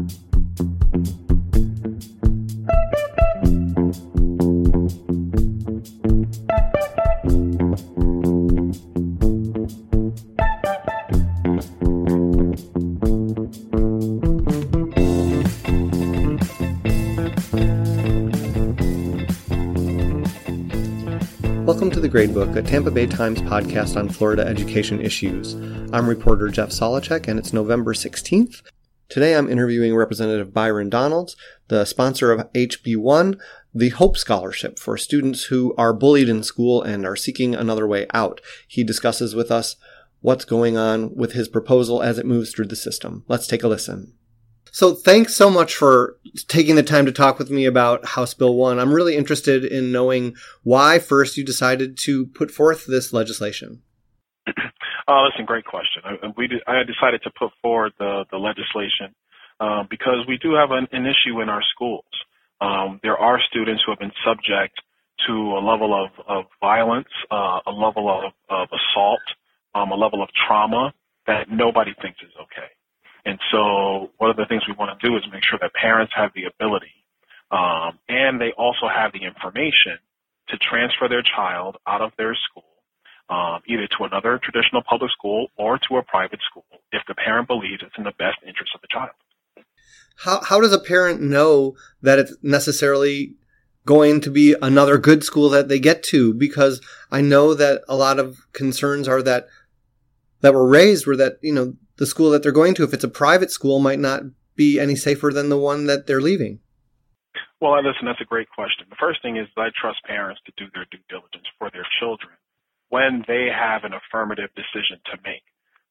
[0.00, 0.16] Welcome
[21.90, 25.52] to The Gradebook, a Tampa Bay Times podcast on Florida education issues.
[25.92, 28.62] I'm reporter Jeff Solochek, and it's November 16th.
[29.10, 31.34] Today I'm interviewing Representative Byron Donalds,
[31.66, 33.40] the sponsor of HB1,
[33.74, 38.06] the Hope Scholarship for students who are bullied in school and are seeking another way
[38.14, 38.40] out.
[38.68, 39.74] He discusses with us
[40.20, 43.24] what's going on with his proposal as it moves through the system.
[43.26, 44.12] Let's take a listen.
[44.70, 48.54] So thanks so much for taking the time to talk with me about House Bill
[48.54, 48.78] 1.
[48.78, 53.82] I'm really interested in knowing why first you decided to put forth this legislation.
[55.10, 56.02] Oh, that's a great question.
[56.04, 59.12] I, we I decided to put forward the, the legislation
[59.58, 62.04] um, because we do have an, an issue in our schools.
[62.60, 64.80] Um, there are students who have been subject
[65.26, 69.26] to a level of, of violence, uh, a level of, of assault,
[69.74, 70.94] um, a level of trauma
[71.26, 72.70] that nobody thinks is okay.
[73.24, 76.12] And so one of the things we want to do is make sure that parents
[76.14, 76.94] have the ability
[77.50, 79.98] um, and they also have the information
[80.48, 82.69] to transfer their child out of their school,
[83.30, 87.46] um, either to another traditional public school or to a private school, if the parent
[87.46, 89.14] believes it's in the best interest of the child.
[90.16, 93.36] How, how does a parent know that it's necessarily
[93.86, 96.34] going to be another good school that they get to?
[96.34, 99.46] Because I know that a lot of concerns are that
[100.42, 103.04] that were raised were that you know the school that they're going to, if it's
[103.04, 104.22] a private school, might not
[104.56, 106.58] be any safer than the one that they're leaving?
[107.60, 108.86] Well, I listen, that's a great question.
[108.90, 112.32] The first thing is I trust parents to do their due diligence for their children
[112.90, 115.42] when they have an affirmative decision to make.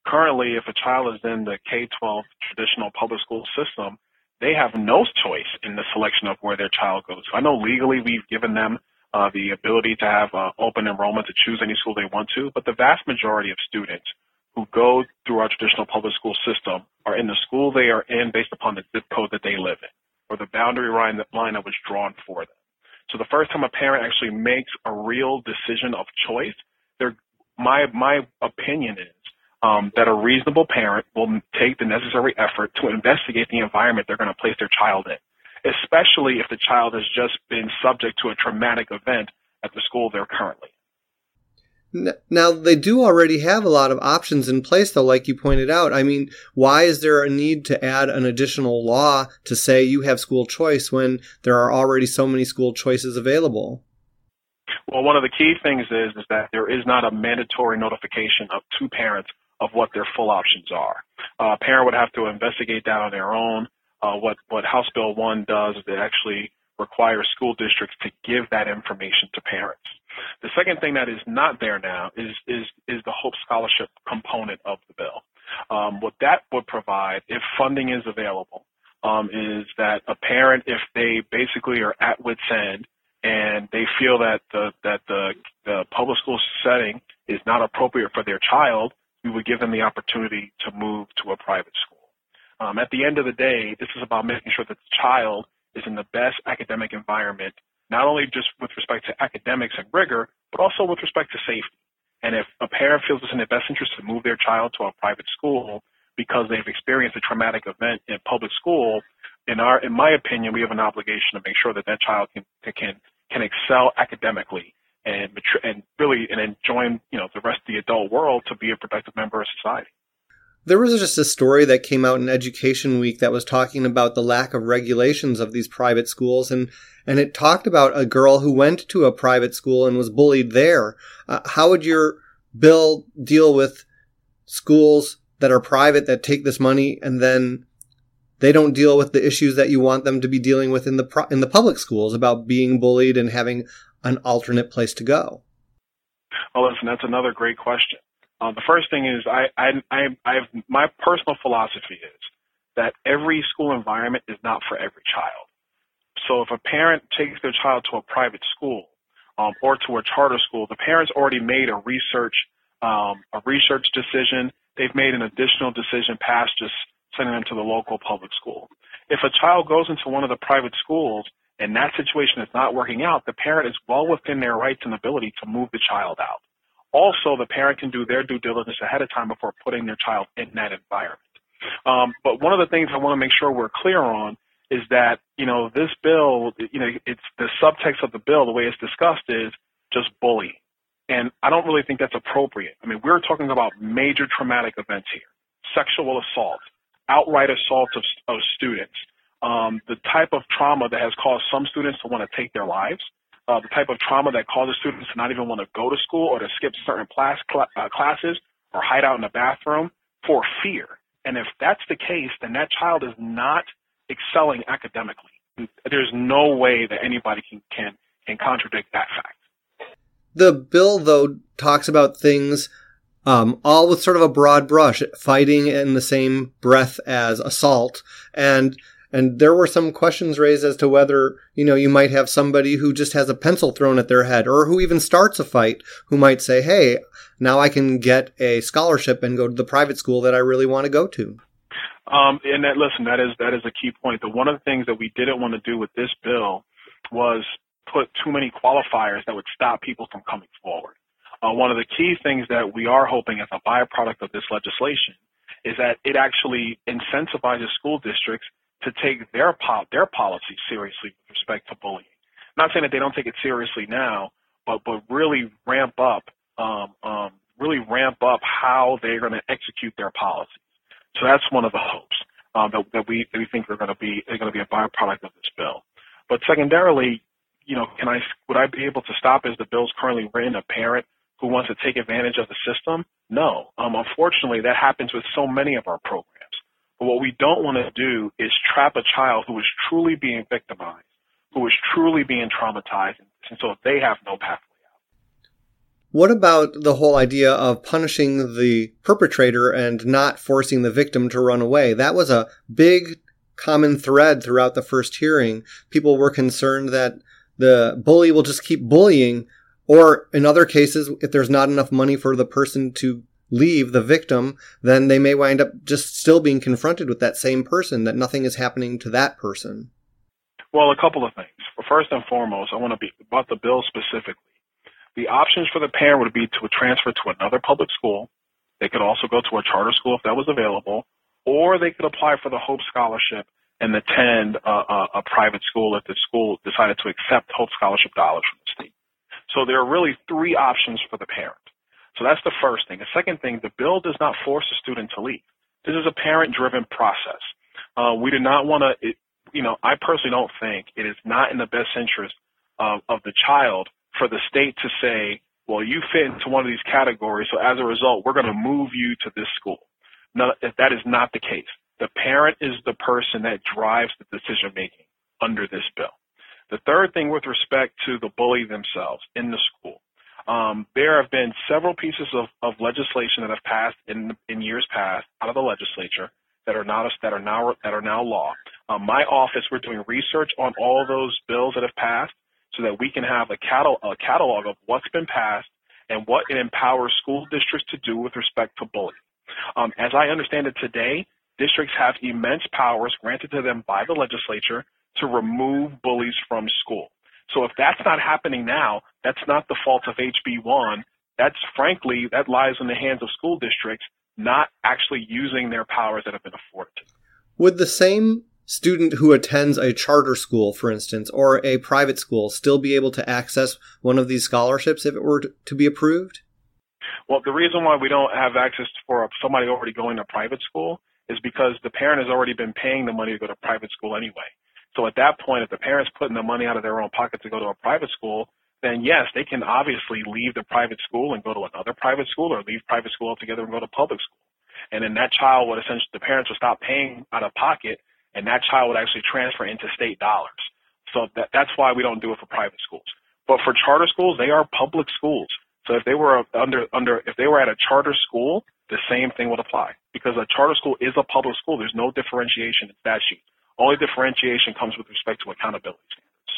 [0.05, 3.97] Currently, if a child is in the K 12 traditional public school system,
[4.39, 7.23] they have no choice in the selection of where their child goes.
[7.33, 8.79] I know legally we've given them
[9.13, 12.51] uh, the ability to have uh, open enrollment to choose any school they want to,
[12.53, 14.05] but the vast majority of students
[14.55, 18.31] who go through our traditional public school system are in the school they are in
[18.31, 19.89] based upon the zip code that they live in
[20.29, 22.55] or the boundary line that, line that was drawn for them.
[23.11, 26.53] So the first time a parent actually makes a real decision of choice,
[27.57, 29.15] my my opinion is
[29.61, 34.17] um, that a reasonable parent will take the necessary effort to investigate the environment they're
[34.17, 35.19] going to place their child in,
[35.69, 39.29] especially if the child has just been subject to a traumatic event
[39.63, 40.69] at the school they're currently.
[42.29, 45.71] Now, they do already have a lot of options in place, though, like you pointed
[45.71, 45.91] out.
[45.91, 50.01] I mean, why is there a need to add an additional law to say you
[50.01, 53.83] have school choice when there are already so many school choices available?
[54.91, 58.47] Well, one of the key things is, is that there is not a mandatory notification
[58.51, 59.29] of two parents
[59.61, 61.03] of what their full options are.
[61.39, 63.67] Uh, a parent would have to investigate that on their own.
[64.01, 68.49] Uh, what, what House Bill 1 does is it actually requires school districts to give
[68.51, 69.83] that information to parents.
[70.41, 74.59] The second thing that is not there now is is is the Hope Scholarship component
[74.65, 75.23] of the bill.
[75.69, 78.65] Um, what that would provide, if funding is available,
[79.03, 82.87] um, is that a parent, if they basically are at wit's end
[83.23, 85.33] and they feel that the that the
[85.65, 88.93] the public school setting is not appropriate for their child,
[89.23, 92.09] we would give them the opportunity to move to a private school.
[92.59, 95.45] Um, at the end of the day, this is about making sure that the child
[95.75, 97.53] is in the best academic environment
[97.89, 101.77] not only just with respect to academics and rigor, but also with respect to safety.
[102.21, 104.85] And if a parent feels it's in their best interest to move their child to
[104.85, 105.81] a private school
[106.17, 109.01] because they've experienced a traumatic event in public school,
[109.47, 112.29] in our, in my opinion, we have an obligation to make sure that that child
[112.33, 112.99] can can
[113.31, 114.73] can excel academically
[115.05, 115.31] and
[115.63, 118.77] and really and enjoy you know the rest of the adult world to be a
[118.77, 119.89] productive member of society.
[120.65, 124.13] There was just a story that came out in Education Week that was talking about
[124.13, 126.69] the lack of regulations of these private schools, and
[127.07, 130.51] and it talked about a girl who went to a private school and was bullied
[130.51, 130.95] there.
[131.27, 132.17] Uh, how would your
[132.57, 133.85] bill deal with
[134.45, 137.65] schools that are private that take this money and then
[138.39, 140.97] they don't deal with the issues that you want them to be dealing with in
[140.97, 143.65] the pro- in the public schools about being bullied and having
[144.03, 145.43] an alternate place to go?
[146.53, 147.99] Well, listen, that's another great question.
[148.41, 152.21] Uh, the first thing is I, I, I, I have my personal philosophy is
[152.75, 155.47] that every school environment is not for every child.
[156.27, 158.85] So if a parent takes their child to a private school
[159.37, 162.35] um, or to a charter school, the parents already made a research
[162.81, 164.51] um, a research decision.
[164.77, 166.73] They've made an additional decision past just
[167.19, 168.69] sending them to the local public school.
[169.09, 171.25] If a child goes into one of the private schools
[171.59, 174.93] and that situation is not working out, the parent is well within their rights and
[174.93, 176.39] ability to move the child out.
[176.91, 180.27] Also, the parent can do their due diligence ahead of time before putting their child
[180.37, 181.19] in that environment.
[181.85, 184.37] Um, but one of the things I want to make sure we're clear on
[184.71, 188.45] is that you know this bill, you know, it's the subtext of the bill.
[188.45, 189.51] The way it's discussed is
[189.91, 190.53] just bullying,
[191.09, 192.75] and I don't really think that's appropriate.
[192.83, 195.29] I mean, we're talking about major traumatic events here:
[195.75, 196.61] sexual assault,
[197.09, 198.93] outright assault of, of students,
[199.41, 202.65] um, the type of trauma that has caused some students to want to take their
[202.65, 203.01] lives,
[203.47, 205.97] uh, the type of trauma that causes students to not even want to go to
[206.05, 208.39] school or to skip certain class cl- uh, classes
[208.73, 209.89] or hide out in the bathroom
[210.25, 210.87] for fear.
[211.25, 213.63] And if that's the case, then that child is not
[214.09, 215.31] excelling academically.
[215.89, 219.35] There's no way that anybody can, can, can contradict that fact.
[220.35, 222.69] The bill, though, talks about things
[223.29, 228.01] um, all with sort of a broad brush, fighting in the same breath as assault.
[228.33, 228.75] And
[229.13, 232.75] and there were some questions raised as to whether, you know, you might have somebody
[232.75, 235.81] who just has a pencil thrown at their head or who even starts a fight
[236.07, 236.97] who might say, Hey,
[237.39, 240.67] now I can get a scholarship and go to the private school that I really
[240.67, 241.37] want to go to.
[242.07, 244.21] Um, and that, listen, that is, that is a key point.
[244.21, 246.65] The one of the things that we didn't want to do with this bill
[247.11, 247.45] was
[247.91, 250.95] put too many qualifiers that would stop people from coming forward.
[251.41, 254.43] Uh, one of the key things that we are hoping as a byproduct of this
[254.51, 255.15] legislation
[255.63, 258.47] is that it actually incentivizes school districts
[258.83, 262.07] to take their po- their policy seriously with respect to bullying.
[262.57, 264.31] I'm not saying that they don't take it seriously now,
[264.65, 266.23] but but really ramp up,
[266.57, 270.63] um, um, really ramp up how they're going to execute their policies.
[271.15, 272.15] So that's one of the hopes
[272.55, 274.63] um, that, that we that we think are going to be are going to be
[274.63, 275.83] a byproduct of this bill.
[276.27, 277.23] But secondarily,
[277.65, 280.55] you know, can I would I be able to stop as the bill's currently written
[280.55, 281.05] a parent
[281.41, 283.05] who wants to take advantage of the system?
[283.29, 283.69] No.
[283.77, 286.25] Um, unfortunately, that happens with so many of our programs.
[286.99, 290.45] But what we don't want to do is trap a child who is truly being
[290.49, 291.05] victimized,
[291.53, 293.19] who is truly being traumatized,
[293.49, 294.99] and so they have no pathway out.
[296.11, 301.39] What about the whole idea of punishing the perpetrator and not forcing the victim to
[301.39, 301.93] run away?
[301.93, 303.19] That was a big
[303.55, 305.63] common thread throughout the first hearing.
[305.89, 307.13] People were concerned that
[307.57, 309.47] the bully will just keep bullying,
[309.89, 314.03] or in other cases, if there's not enough money for the person to leave the
[314.03, 318.15] victim, then they may wind up just still being confronted with that same person, that
[318.15, 319.89] nothing is happening to that person.
[320.71, 321.49] Well, a couple of things.
[321.89, 324.53] First and foremost, I want to be about the bill specifically.
[325.15, 328.29] The options for the parent would be to transfer to another public school.
[328.79, 331.07] They could also go to a charter school if that was available,
[331.47, 333.47] or they could apply for the Hope Scholarship
[333.81, 338.13] and attend a, a, a private school if the school decided to accept Hope Scholarship
[338.13, 338.93] dollars from the state.
[339.53, 341.57] So there are really three options for the parent.
[342.17, 342.99] So that's the first thing.
[342.99, 345.41] The second thing, the bill does not force a student to leave.
[345.85, 347.41] This is a parent-driven process.
[347.95, 349.13] Uh, we do not want to,
[349.53, 352.35] you know, I personally don't think it is not in the best interest
[352.77, 353.87] of, of the child
[354.17, 357.77] for the state to say, well, you fit into one of these categories, so as
[357.79, 359.77] a result, we're going to move you to this school.
[360.35, 361.69] No, if that is not the case.
[361.99, 365.05] The parent is the person that drives the decision making
[365.41, 366.13] under this bill.
[366.69, 370.01] The third thing with respect to the bully themselves in the school,
[370.47, 374.85] um, there have been several pieces of, of legislation that have passed in in years
[374.93, 376.31] past out of the legislature
[376.65, 378.53] that are not that are now that are now law.
[378.87, 382.33] Um, my office, we're doing research on all those bills that have passed,
[382.75, 385.67] so that we can have a, catalog, a catalog of what's been passed
[386.09, 389.17] and what it empowers school districts to do with respect to bullying.
[389.75, 391.25] Um, as I understand it today,
[391.59, 394.83] districts have immense powers granted to them by the legislature
[395.17, 397.09] to remove bullies from school.
[397.53, 401.03] So if that's not happening now, that's not the fault of HB1.
[401.37, 404.05] That's frankly, that lies in the hands of school districts
[404.37, 406.93] not actually using their powers that have been afforded.
[407.57, 412.49] Would the same student who attends a charter school, for instance, or a private school
[412.49, 416.41] still be able to access one of these scholarships if it were to be approved?
[417.27, 421.01] Well, the reason why we don't have access for somebody already going to private school
[421.29, 424.17] is because the parent has already been paying the money to go to private school
[424.17, 424.49] anyway.
[424.95, 427.41] So at that point, if the parent's putting the money out of their own pocket
[427.43, 428.49] to go to a private school,
[428.81, 432.51] then yes, they can obviously leave the private school and go to another private school
[432.51, 434.41] or leave private school altogether and go to public school.
[434.91, 437.99] And then that child would essentially, the parents would stop paying out of pocket
[438.33, 440.63] and that child would actually transfer into state dollars.
[441.13, 443.05] So that, that's why we don't do it for private schools.
[443.47, 445.47] But for charter schools, they are public schools.
[445.87, 449.31] So if they were under, under, if they were at a charter school, the same
[449.31, 451.77] thing would apply because a charter school is a public school.
[451.77, 453.41] There's no differentiation in statute.
[453.77, 456.53] Only differentiation comes with respect to accountability standards.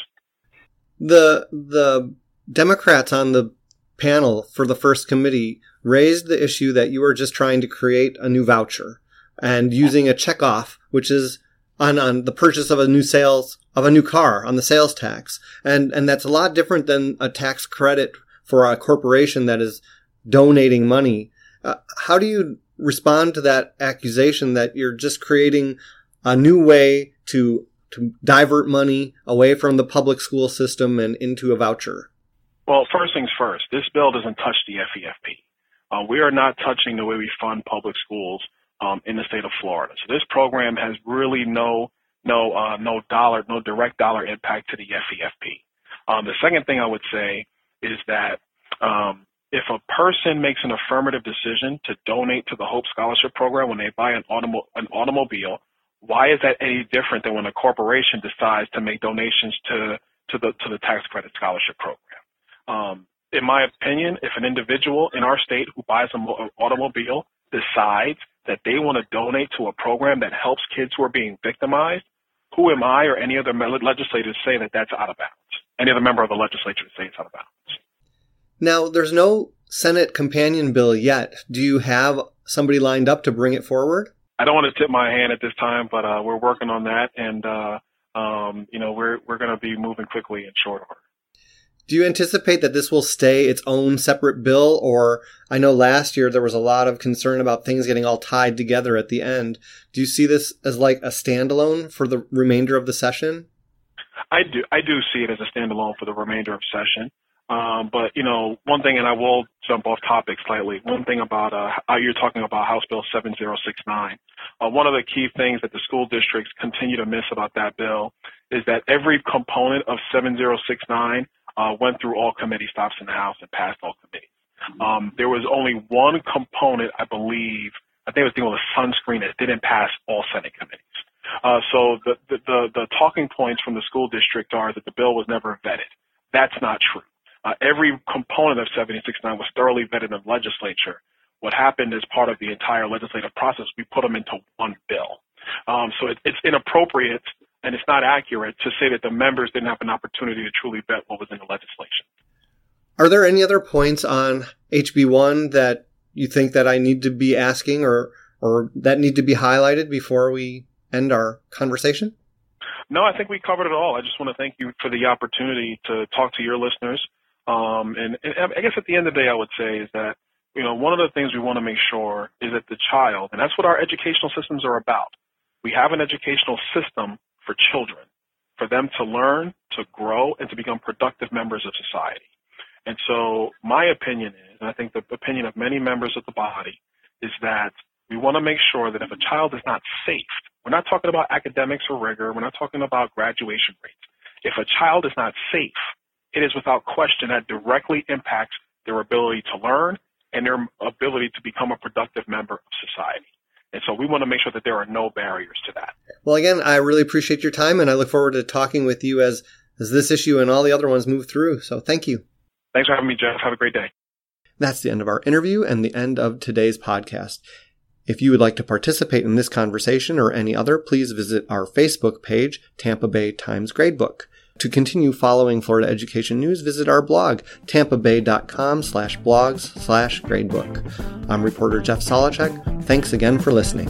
[0.98, 2.14] The the
[2.50, 3.52] Democrats on the
[3.96, 8.16] panel for the first committee raised the issue that you were just trying to create
[8.20, 9.00] a new voucher
[9.40, 11.38] and using a checkoff, which is
[11.78, 14.94] on, on the purchase of a new sales of a new car on the sales
[14.94, 15.40] tax.
[15.64, 18.12] And and that's a lot different than a tax credit
[18.44, 19.82] for a corporation that is
[20.28, 21.31] donating money.
[21.64, 21.76] Uh,
[22.06, 25.78] how do you respond to that accusation that you're just creating
[26.24, 31.52] a new way to to divert money away from the public school system and into
[31.52, 32.10] a voucher?
[32.66, 35.36] Well, first things first, this bill doesn't touch the FEFP.
[35.90, 38.42] Uh, we are not touching the way we fund public schools
[38.80, 39.92] um, in the state of Florida.
[39.96, 41.90] So this program has really no
[42.24, 45.62] no uh, no dollar no direct dollar impact to the FEFP.
[46.08, 47.46] Um, the second thing I would say
[47.82, 48.40] is that
[48.80, 53.68] um, if a person makes an affirmative decision to donate to the Hope Scholarship Program
[53.68, 55.58] when they buy an, automo- an automobile,
[56.00, 59.98] why is that any different than when a corporation decides to make donations to
[60.30, 62.22] to the to the tax credit scholarship program?
[62.66, 66.26] Um, in my opinion, if an individual in our state who buys an
[66.58, 71.12] automobile decides that they want to donate to a program that helps kids who are
[71.12, 72.04] being victimized,
[72.56, 75.52] who am I or any other legislator to say that that's out of bounds?
[75.78, 77.78] Any other member of the legislature to say it's out of bounds?
[78.62, 81.34] Now, there's no Senate companion bill yet.
[81.50, 84.10] Do you have somebody lined up to bring it forward?
[84.38, 86.84] I don't want to tip my hand at this time, but uh, we're working on
[86.84, 87.78] that, and uh,
[88.16, 91.00] um, you know we're we're going to be moving quickly in short order.
[91.88, 94.78] Do you anticipate that this will stay its own separate bill?
[94.80, 98.18] Or I know last year there was a lot of concern about things getting all
[98.18, 99.58] tied together at the end.
[99.92, 103.46] Do you see this as like a standalone for the remainder of the session?
[104.30, 104.62] I do.
[104.70, 107.10] I do see it as a standalone for the remainder of session.
[107.52, 110.80] Um, but you know, one thing, and I will jump off topic slightly.
[110.84, 114.16] One thing about uh, you're talking about House Bill 7069.
[114.58, 117.76] Uh, one of the key things that the school districts continue to miss about that
[117.76, 118.14] bill
[118.50, 123.36] is that every component of 7069 uh, went through all committee stops in the House
[123.42, 124.32] and passed all committees.
[124.80, 127.72] Um, there was only one component, I believe,
[128.06, 130.80] I think it was dealing with sunscreen that didn't pass all Senate committees.
[131.44, 134.92] Uh, so the, the, the, the talking points from the school district are that the
[134.96, 135.90] bill was never vetted.
[136.32, 137.02] That's not true.
[137.44, 141.02] Uh, every component of 769 was thoroughly vetted in the legislature.
[141.40, 145.22] What happened as part of the entire legislative process, we put them into one bill.
[145.66, 147.22] Um, so it, it's inappropriate
[147.64, 150.80] and it's not accurate to say that the members didn't have an opportunity to truly
[150.86, 152.06] vet what was in the legislation.
[152.98, 157.36] Are there any other points on HB1 that you think that I need to be
[157.36, 162.14] asking or or that need to be highlighted before we end our conversation?
[162.90, 163.96] No, I think we covered it all.
[163.96, 167.00] I just want to thank you for the opportunity to talk to your listeners.
[167.46, 169.88] Um, and, and I guess at the end of the day, I would say is
[169.94, 170.16] that
[170.54, 173.30] you know one of the things we want to make sure is that the child,
[173.32, 175.10] and that's what our educational systems are about.
[175.64, 178.06] We have an educational system for children,
[178.58, 182.26] for them to learn, to grow, and to become productive members of society.
[182.86, 186.32] And so my opinion is, and I think the opinion of many members of the
[186.32, 186.80] body,
[187.22, 187.72] is that
[188.10, 190.26] we want to make sure that if a child is not safe,
[190.64, 193.96] we're not talking about academics or rigor, we're not talking about graduation rates.
[194.42, 195.78] If a child is not safe,
[196.32, 199.98] it is without question that directly impacts their ability to learn
[200.32, 203.26] and their ability to become a productive member of society.
[203.72, 205.94] And so we want to make sure that there are no barriers to that.
[206.24, 209.22] Well, again, I really appreciate your time and I look forward to talking with you
[209.22, 209.42] as,
[209.80, 211.60] as this issue and all the other ones move through.
[211.60, 212.24] So thank you.
[212.74, 213.40] Thanks for having me, Jeff.
[213.42, 213.90] Have a great day.
[214.58, 217.38] That's the end of our interview and the end of today's podcast.
[218.06, 221.66] If you would like to participate in this conversation or any other, please visit our
[221.66, 224.22] Facebook page, Tampa Bay Times Gradebook.
[224.58, 231.28] To continue following Florida education news, visit our blog, tampabay.com slash blogs slash gradebook.
[231.28, 232.84] I'm reporter Jeff Solochek.
[232.84, 233.88] Thanks again for listening.